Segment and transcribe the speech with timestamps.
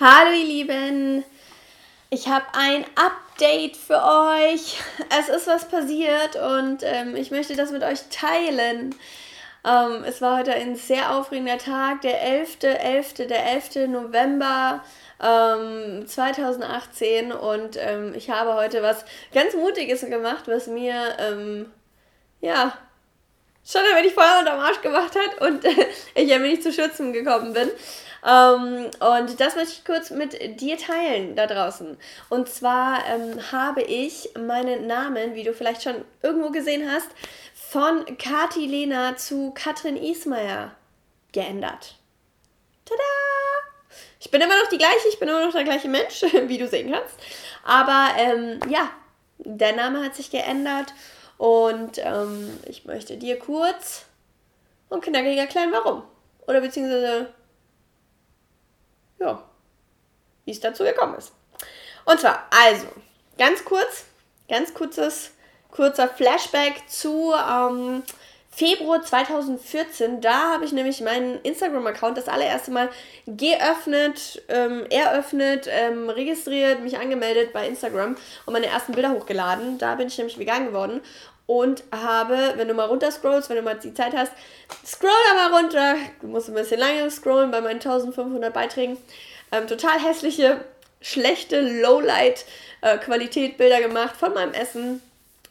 [0.00, 1.22] Hallo ihr Lieben,
[2.08, 4.80] ich habe ein Update für euch.
[5.10, 8.94] Es ist was passiert und ähm, ich möchte das mit euch teilen.
[9.64, 13.88] Ähm, es war heute ein sehr aufregender Tag, der 11.11., 11., der 11.
[13.88, 14.82] November
[15.22, 19.04] ähm, 2018 und ähm, ich habe heute was
[19.34, 21.70] ganz Mutiges gemacht, was mir, ähm,
[22.40, 22.78] ja,
[23.64, 27.12] schon ein wenig Feuer unter Arsch gemacht hat und äh, ich ein wenig zu Schützen
[27.12, 27.70] gekommen bin.
[28.24, 31.96] Ähm, und das möchte ich kurz mit dir teilen da draußen.
[32.28, 37.08] Und zwar ähm, habe ich meinen Namen, wie du vielleicht schon irgendwo gesehen hast,
[37.54, 40.72] von Kati Lena zu Katrin Ismayer
[41.32, 41.96] geändert.
[42.84, 43.02] Tada!
[44.20, 46.68] Ich bin immer noch die gleiche, ich bin immer noch der gleiche Mensch, wie du
[46.68, 47.16] sehen kannst.
[47.64, 48.90] Aber ähm, ja,
[49.38, 50.94] der Name hat sich geändert
[51.38, 54.04] und ähm, ich möchte dir kurz
[54.88, 56.04] und knackig erklären, warum.
[56.46, 57.32] Oder beziehungsweise
[59.22, 59.42] ja,
[60.44, 61.32] wie es dazu gekommen ist.
[62.04, 62.86] Und zwar, also,
[63.38, 64.04] ganz kurz,
[64.48, 65.30] ganz kurzes,
[65.70, 68.02] kurzer Flashback zu ähm,
[68.54, 70.20] Februar 2014.
[70.20, 72.90] Da habe ich nämlich meinen Instagram-Account das allererste Mal
[73.26, 79.78] geöffnet, ähm, eröffnet, ähm, registriert, mich angemeldet bei Instagram und meine ersten Bilder hochgeladen.
[79.78, 81.00] Da bin ich nämlich vegan geworden
[81.46, 84.32] und habe, wenn du mal runter scrollst, wenn du mal die Zeit hast,
[84.86, 85.96] scroll da mal runter.
[86.20, 88.96] Du musst ein bisschen lange scrollen bei meinen 1500 Beiträgen.
[89.50, 90.64] Ähm, total hässliche,
[91.00, 95.02] schlechte Lowlight-Qualität-Bilder äh, gemacht von meinem Essen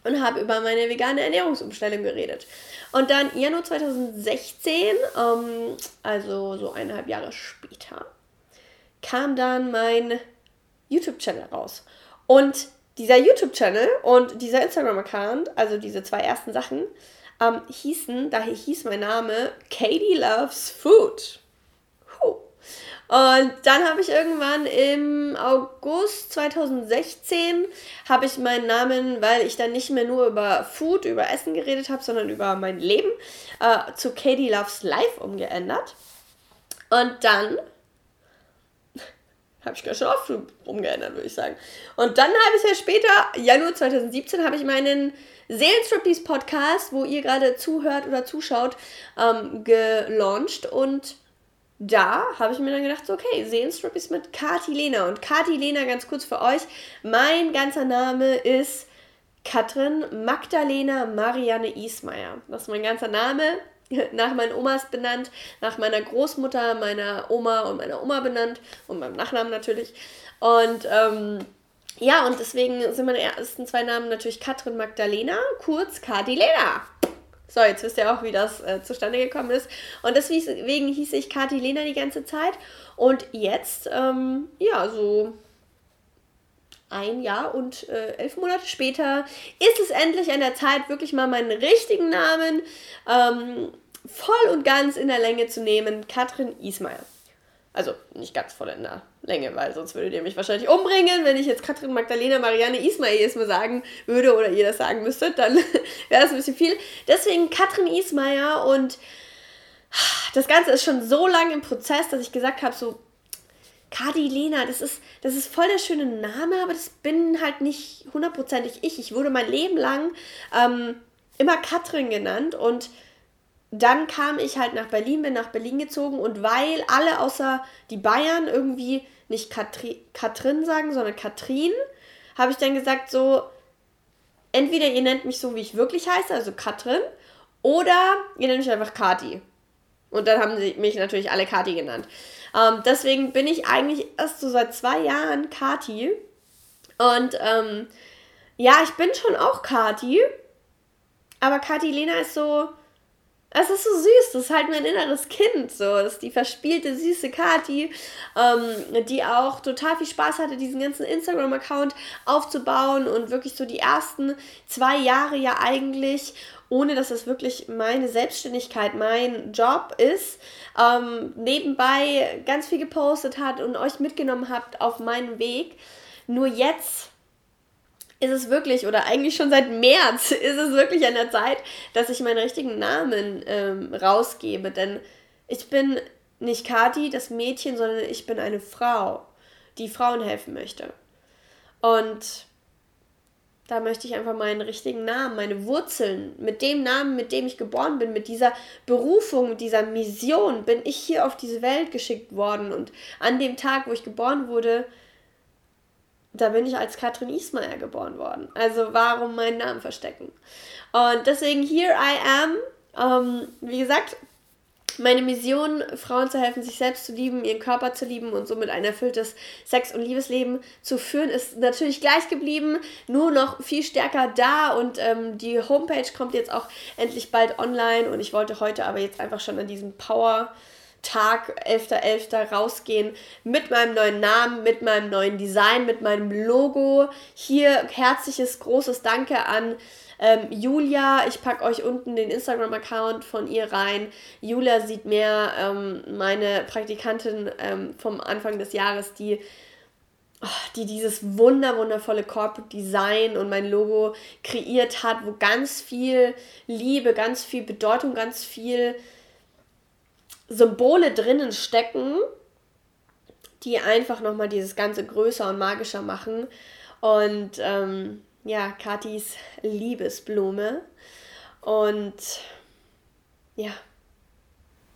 [0.03, 2.45] und habe über meine vegane Ernährungsumstellung geredet.
[2.91, 8.05] Und dann Januar 2016, ähm, also so eineinhalb Jahre später,
[9.01, 10.19] kam dann mein
[10.89, 11.83] YouTube-Channel raus.
[12.27, 12.67] Und
[13.01, 16.83] dieser YouTube-Channel und dieser Instagram-Account, also diese zwei ersten Sachen,
[17.41, 21.39] ähm, hießen, daher hieß mein Name Katie Loves Food.
[22.19, 22.35] Huh.
[23.07, 27.65] Und dann habe ich irgendwann im August 2016
[28.07, 31.89] habe ich meinen Namen, weil ich dann nicht mehr nur über Food, über Essen geredet
[31.89, 33.09] habe, sondern über mein Leben,
[33.59, 35.95] äh, zu Katie Loves Life umgeändert.
[36.91, 37.57] Und dann
[39.65, 40.31] habe ich ganz schön oft
[40.65, 41.55] umgeändert, würde ich sagen.
[41.95, 43.07] Und dann habe ich ja später,
[43.37, 45.13] Januar 2017, habe ich meinen
[45.49, 48.77] Seelenstriptease Podcast, wo ihr gerade zuhört oder zuschaut,
[49.19, 50.65] ähm, gelauncht.
[50.65, 51.15] Und
[51.79, 55.07] da habe ich mir dann gedacht, so, okay, Seelenstriptease mit Kati Lena.
[55.07, 56.61] Und Kati Lena, ganz kurz für euch,
[57.03, 58.87] mein ganzer Name ist
[59.43, 62.41] Katrin Magdalena Marianne Ismaier.
[62.47, 63.43] Das ist mein ganzer Name
[64.11, 65.31] nach meinen Omas benannt,
[65.61, 69.93] nach meiner Großmutter, meiner Oma und meiner Oma benannt und meinem Nachnamen natürlich.
[70.39, 71.45] Und ähm,
[71.99, 76.81] ja, und deswegen sind meine ersten zwei Namen natürlich Katrin Magdalena, kurz Kati Lena.
[77.47, 79.69] So, jetzt wisst ihr auch, wie das äh, zustande gekommen ist.
[80.03, 82.53] Und deswegen hieß ich Kati Lena die ganze Zeit.
[82.95, 85.33] Und jetzt, ähm, ja, so
[86.89, 89.25] ein Jahr und äh, elf Monate später
[89.59, 92.61] ist es endlich an der Zeit, wirklich mal meinen richtigen Namen
[93.07, 93.73] ähm,
[94.05, 96.07] voll und ganz in der Länge zu nehmen.
[96.07, 96.99] Katrin Ismail.
[97.73, 101.37] Also nicht ganz voll in der Länge, weil sonst würdet ihr mich wahrscheinlich umbringen, wenn
[101.37, 105.39] ich jetzt Katrin Magdalena Marianne Ismail jedes Mal sagen würde oder ihr das sagen müsstet,
[105.39, 105.55] dann
[106.09, 106.77] wäre das ein bisschen viel.
[107.07, 108.97] Deswegen Katrin Ismail und
[110.33, 112.99] das Ganze ist schon so lange im Prozess, dass ich gesagt habe, so
[113.89, 118.05] Kadi Lena, das ist, das ist voll der schöne Name, aber das bin halt nicht
[118.13, 118.99] hundertprozentig ich.
[118.99, 120.13] Ich wurde mein Leben lang
[120.57, 120.95] ähm,
[121.37, 122.89] immer Katrin genannt und
[123.71, 127.97] dann kam ich halt nach Berlin, bin nach Berlin gezogen und weil alle außer die
[127.97, 131.71] Bayern irgendwie nicht Katri Katrin sagen, sondern Katrin,
[132.37, 133.43] habe ich dann gesagt so,
[134.51, 137.01] entweder ihr nennt mich so, wie ich wirklich heiße, also Katrin,
[137.61, 139.41] oder ihr nennt mich einfach Kati.
[140.09, 142.07] Und dann haben sie mich natürlich alle Kati genannt.
[142.53, 146.11] Ähm, deswegen bin ich eigentlich erst so seit zwei Jahren Kati.
[146.97, 147.87] Und ähm,
[148.57, 150.19] ja, ich bin schon auch Kati.
[151.39, 152.69] Aber Kati Lena ist so,
[153.53, 155.83] es ist so süß, das ist halt mein inneres Kind, so.
[155.83, 157.91] Das ist die verspielte, süße Kati,
[158.37, 161.93] ähm, die auch total viel Spaß hatte, diesen ganzen Instagram-Account
[162.25, 164.35] aufzubauen und wirklich so die ersten
[164.67, 166.33] zwei Jahre ja eigentlich,
[166.69, 170.39] ohne dass das wirklich meine Selbstständigkeit, mein Job ist,
[170.79, 175.77] ähm, nebenbei ganz viel gepostet hat und euch mitgenommen habt auf meinen Weg.
[176.25, 177.10] Nur jetzt
[178.21, 181.57] ist es wirklich, oder eigentlich schon seit März, ist es wirklich an der Zeit,
[181.93, 184.71] dass ich meinen richtigen Namen ähm, rausgebe.
[184.71, 184.99] Denn
[185.47, 185.99] ich bin
[186.39, 189.25] nicht Kati, das Mädchen, sondern ich bin eine Frau,
[189.77, 190.93] die Frauen helfen möchte.
[191.81, 192.45] Und
[193.67, 197.57] da möchte ich einfach meinen richtigen Namen, meine Wurzeln, mit dem Namen, mit dem ich
[197.57, 198.53] geboren bin, mit dieser
[198.85, 202.71] Berufung, mit dieser Mission bin ich hier auf diese Welt geschickt worden.
[202.73, 204.85] Und an dem Tag, wo ich geboren wurde,
[206.33, 208.49] da bin ich als Katrin Ismail geboren worden.
[208.55, 210.31] Also warum meinen Namen verstecken?
[210.91, 212.57] Und deswegen, here I am.
[212.97, 214.17] Ähm, wie gesagt,
[214.97, 218.69] meine Mission, Frauen zu helfen, sich selbst zu lieben, ihren Körper zu lieben und somit
[218.69, 219.35] ein erfülltes
[219.65, 224.97] Sex- und Liebesleben zu führen, ist natürlich gleich geblieben, nur noch viel stärker da und
[224.99, 226.67] ähm, die Homepage kommt jetzt auch
[226.97, 230.53] endlich bald online und ich wollte heute aber jetzt einfach schon an diesem Power
[231.01, 232.29] Tag 11.11.
[232.29, 232.51] .11.
[232.51, 237.09] rausgehen mit meinem neuen Namen, mit meinem neuen Design, mit meinem Logo.
[237.33, 239.75] Hier herzliches, großes Danke an
[240.21, 244.07] ähm, Julia, ich packe euch unten den Instagram-Account von ihr rein.
[244.39, 249.39] Julia sieht mehr ähm, meine Praktikantin ähm, vom Anfang des Jahres, die
[250.43, 254.13] oh, die dieses wunder wundervolle Corporate Design und mein Logo
[254.43, 256.35] kreiert hat, wo ganz viel
[256.67, 258.95] Liebe, ganz viel Bedeutung, ganz viel
[260.51, 262.17] Symbole drinnen stecken,
[263.63, 266.47] die einfach nochmal dieses Ganze größer und magischer machen.
[266.99, 270.81] Und ähm, ja, Katis Liebesblume.
[271.61, 272.13] Und
[273.55, 273.71] ja,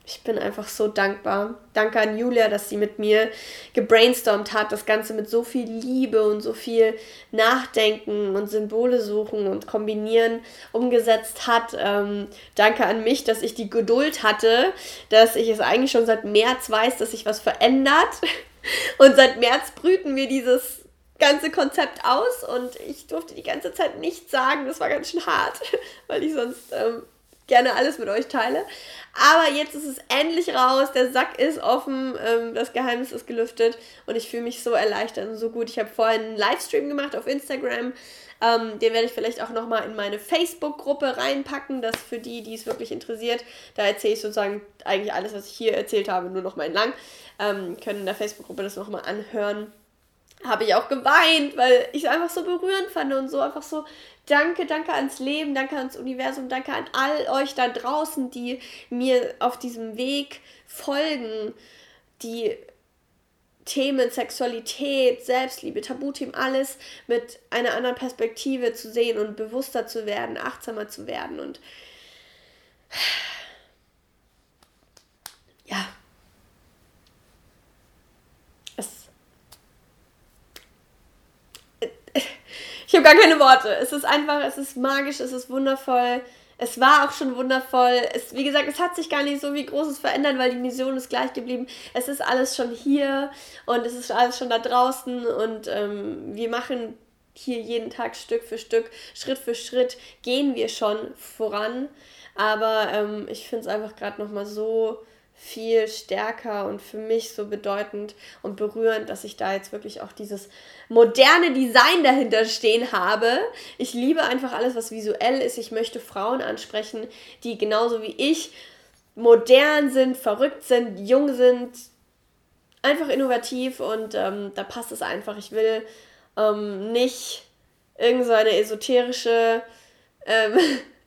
[0.07, 1.55] ich bin einfach so dankbar.
[1.73, 3.29] Danke an Julia, dass sie mit mir
[3.73, 6.95] gebrainstormt hat, das Ganze mit so viel Liebe und so viel
[7.31, 10.41] Nachdenken und Symbole suchen und kombinieren
[10.71, 11.75] umgesetzt hat.
[11.77, 14.73] Ähm, danke an mich, dass ich die Geduld hatte,
[15.09, 17.93] dass ich es eigentlich schon seit März weiß, dass sich was verändert.
[18.97, 20.81] Und seit März brüten wir dieses
[21.19, 24.65] ganze Konzept aus und ich durfte die ganze Zeit nichts sagen.
[24.65, 25.61] Das war ganz schön hart,
[26.07, 27.03] weil ich sonst ähm,
[27.47, 28.65] gerne alles mit euch teile.
[29.13, 33.77] Aber jetzt ist es endlich raus, der Sack ist offen, ähm, das Geheimnis ist gelüftet
[34.05, 35.69] und ich fühle mich so erleichtert und so gut.
[35.69, 37.93] Ich habe vorhin einen Livestream gemacht auf Instagram.
[38.41, 42.53] Ähm, den werde ich vielleicht auch nochmal in meine Facebook-Gruppe reinpacken, das für die, die
[42.53, 43.45] es wirklich interessiert.
[43.75, 46.91] Da erzähle ich sozusagen eigentlich alles, was ich hier erzählt habe, nur nochmal entlang.
[47.39, 49.71] Ähm, können in der Facebook-Gruppe das nochmal anhören
[50.43, 53.85] habe ich auch geweint, weil ich es einfach so berührend fand und so einfach so,
[54.25, 58.59] danke, danke ans Leben, danke ans Universum, danke an all euch da draußen, die
[58.89, 61.53] mir auf diesem Weg folgen,
[62.21, 62.55] die
[63.65, 66.77] Themen Sexualität, Selbstliebe, Tabuthemen, alles
[67.07, 71.59] mit einer anderen Perspektive zu sehen und bewusster zu werden, achtsamer zu werden und
[75.65, 75.87] ja,
[82.84, 83.75] Ich habe gar keine Worte.
[83.75, 86.21] Es ist einfach, es ist magisch, es ist wundervoll.
[86.57, 88.01] Es war auch schon wundervoll.
[88.13, 90.95] Es, wie gesagt, es hat sich gar nicht so wie Großes verändert, weil die Mission
[90.95, 91.67] ist gleich geblieben.
[91.93, 93.31] Es ist alles schon hier
[93.65, 96.97] und es ist alles schon da draußen und ähm, wir machen
[97.33, 101.89] hier jeden Tag Stück für Stück, Schritt für Schritt gehen wir schon voran.
[102.35, 107.47] Aber ähm, ich finde es einfach gerade nochmal so viel stärker und für mich so
[107.47, 110.49] bedeutend und berührend, dass ich da jetzt wirklich auch dieses
[110.87, 113.27] moderne Design dahinter stehen habe.
[113.77, 115.57] Ich liebe einfach alles, was visuell ist.
[115.57, 117.07] Ich möchte Frauen ansprechen,
[117.43, 118.53] die genauso wie ich
[119.15, 121.71] modern sind, verrückt sind, jung sind,
[122.81, 125.37] einfach innovativ und ähm, da passt es einfach.
[125.37, 125.85] Ich will
[126.37, 127.43] ähm, nicht
[127.97, 129.61] irgendeine so esoterische
[130.25, 130.57] ähm,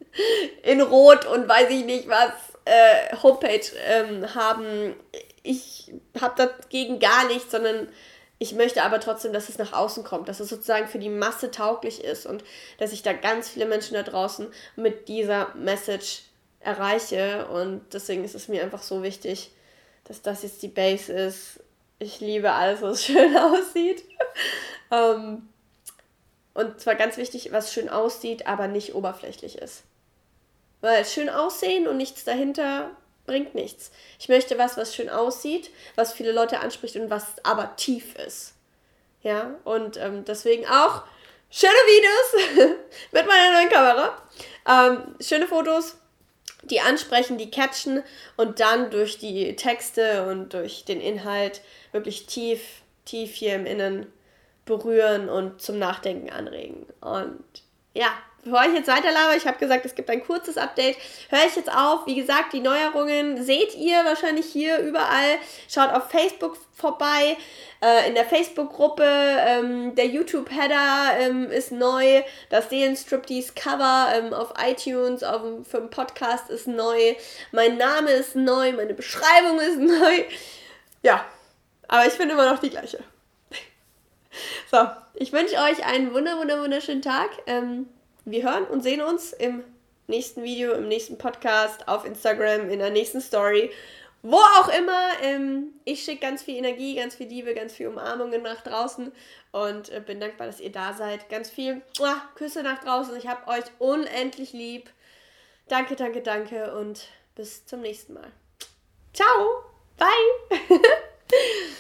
[0.63, 2.33] in Rot und weiß ich nicht was
[2.69, 4.95] äh, Homepage ähm, haben.
[5.43, 7.89] Ich habe dagegen gar nichts, sondern
[8.39, 11.51] ich möchte aber trotzdem, dass es nach außen kommt, dass es sozusagen für die Masse
[11.51, 12.45] tauglich ist und
[12.79, 14.47] dass ich da ganz viele Menschen da draußen
[14.77, 16.23] mit dieser Message
[16.61, 17.49] erreiche.
[17.49, 19.51] Und deswegen ist es mir einfach so wichtig,
[20.05, 21.61] dass das jetzt die Base ist.
[21.99, 24.05] Ich liebe alles, was schön aussieht.
[24.93, 25.49] ähm,
[26.55, 29.83] und zwar ganz wichtig, was schön aussieht, aber nicht oberflächlich ist.
[30.81, 32.91] Weil schön aussehen und nichts dahinter
[33.27, 33.93] bringt nichts.
[34.19, 38.55] Ich möchte was, was schön aussieht, was viele Leute anspricht und was aber tief ist.
[39.23, 41.03] Ja, und ähm, deswegen auch
[41.51, 42.77] schöne Videos
[43.13, 44.23] mit meiner neuen Kamera.
[44.67, 45.97] Ähm, schöne Fotos,
[46.63, 48.03] die ansprechen, die catchen
[48.37, 51.61] und dann durch die Texte und durch den Inhalt
[51.93, 52.61] wirklich tief,
[53.05, 54.13] tief hier im Innen
[54.65, 56.87] berühren und zum Nachdenken anregen.
[57.01, 57.43] Und
[57.95, 58.11] ja,
[58.45, 60.97] bevor ich jetzt weiterlabe, ich habe gesagt, es gibt ein kurzes Update,
[61.29, 62.07] höre ich jetzt auf.
[62.07, 65.39] Wie gesagt, die Neuerungen seht ihr wahrscheinlich hier überall.
[65.69, 67.37] Schaut auf Facebook vorbei,
[67.83, 69.05] äh, in der Facebook-Gruppe.
[69.05, 72.23] Ähm, der YouTube-Header ähm, ist neu.
[72.51, 77.15] Das Seelenstriptease-Cover ähm, auf iTunes auf, für den Podcast ist neu.
[77.53, 80.25] Mein Name ist neu, meine Beschreibung ist neu.
[81.03, 81.25] Ja,
[81.87, 82.99] aber ich bin immer noch die gleiche.
[84.71, 87.31] So, ich wünsche euch einen wunder, wunder, wunderschönen Tag.
[87.47, 87.89] Ähm,
[88.31, 89.63] wir hören und sehen uns im
[90.07, 93.71] nächsten Video, im nächsten Podcast, auf Instagram, in der nächsten Story.
[94.23, 95.11] Wo auch immer.
[95.23, 99.13] Ähm, ich schicke ganz viel Energie, ganz viel Liebe, ganz viel Umarmungen nach draußen
[99.53, 101.29] und äh, bin dankbar, dass ihr da seid.
[101.29, 103.17] Ganz viel muah, Küsse nach draußen.
[103.17, 104.91] Ich habe euch unendlich lieb.
[105.69, 107.07] Danke, danke, danke und
[107.37, 108.33] bis zum nächsten Mal.
[109.13, 109.63] Ciao.
[109.97, 110.81] Bye.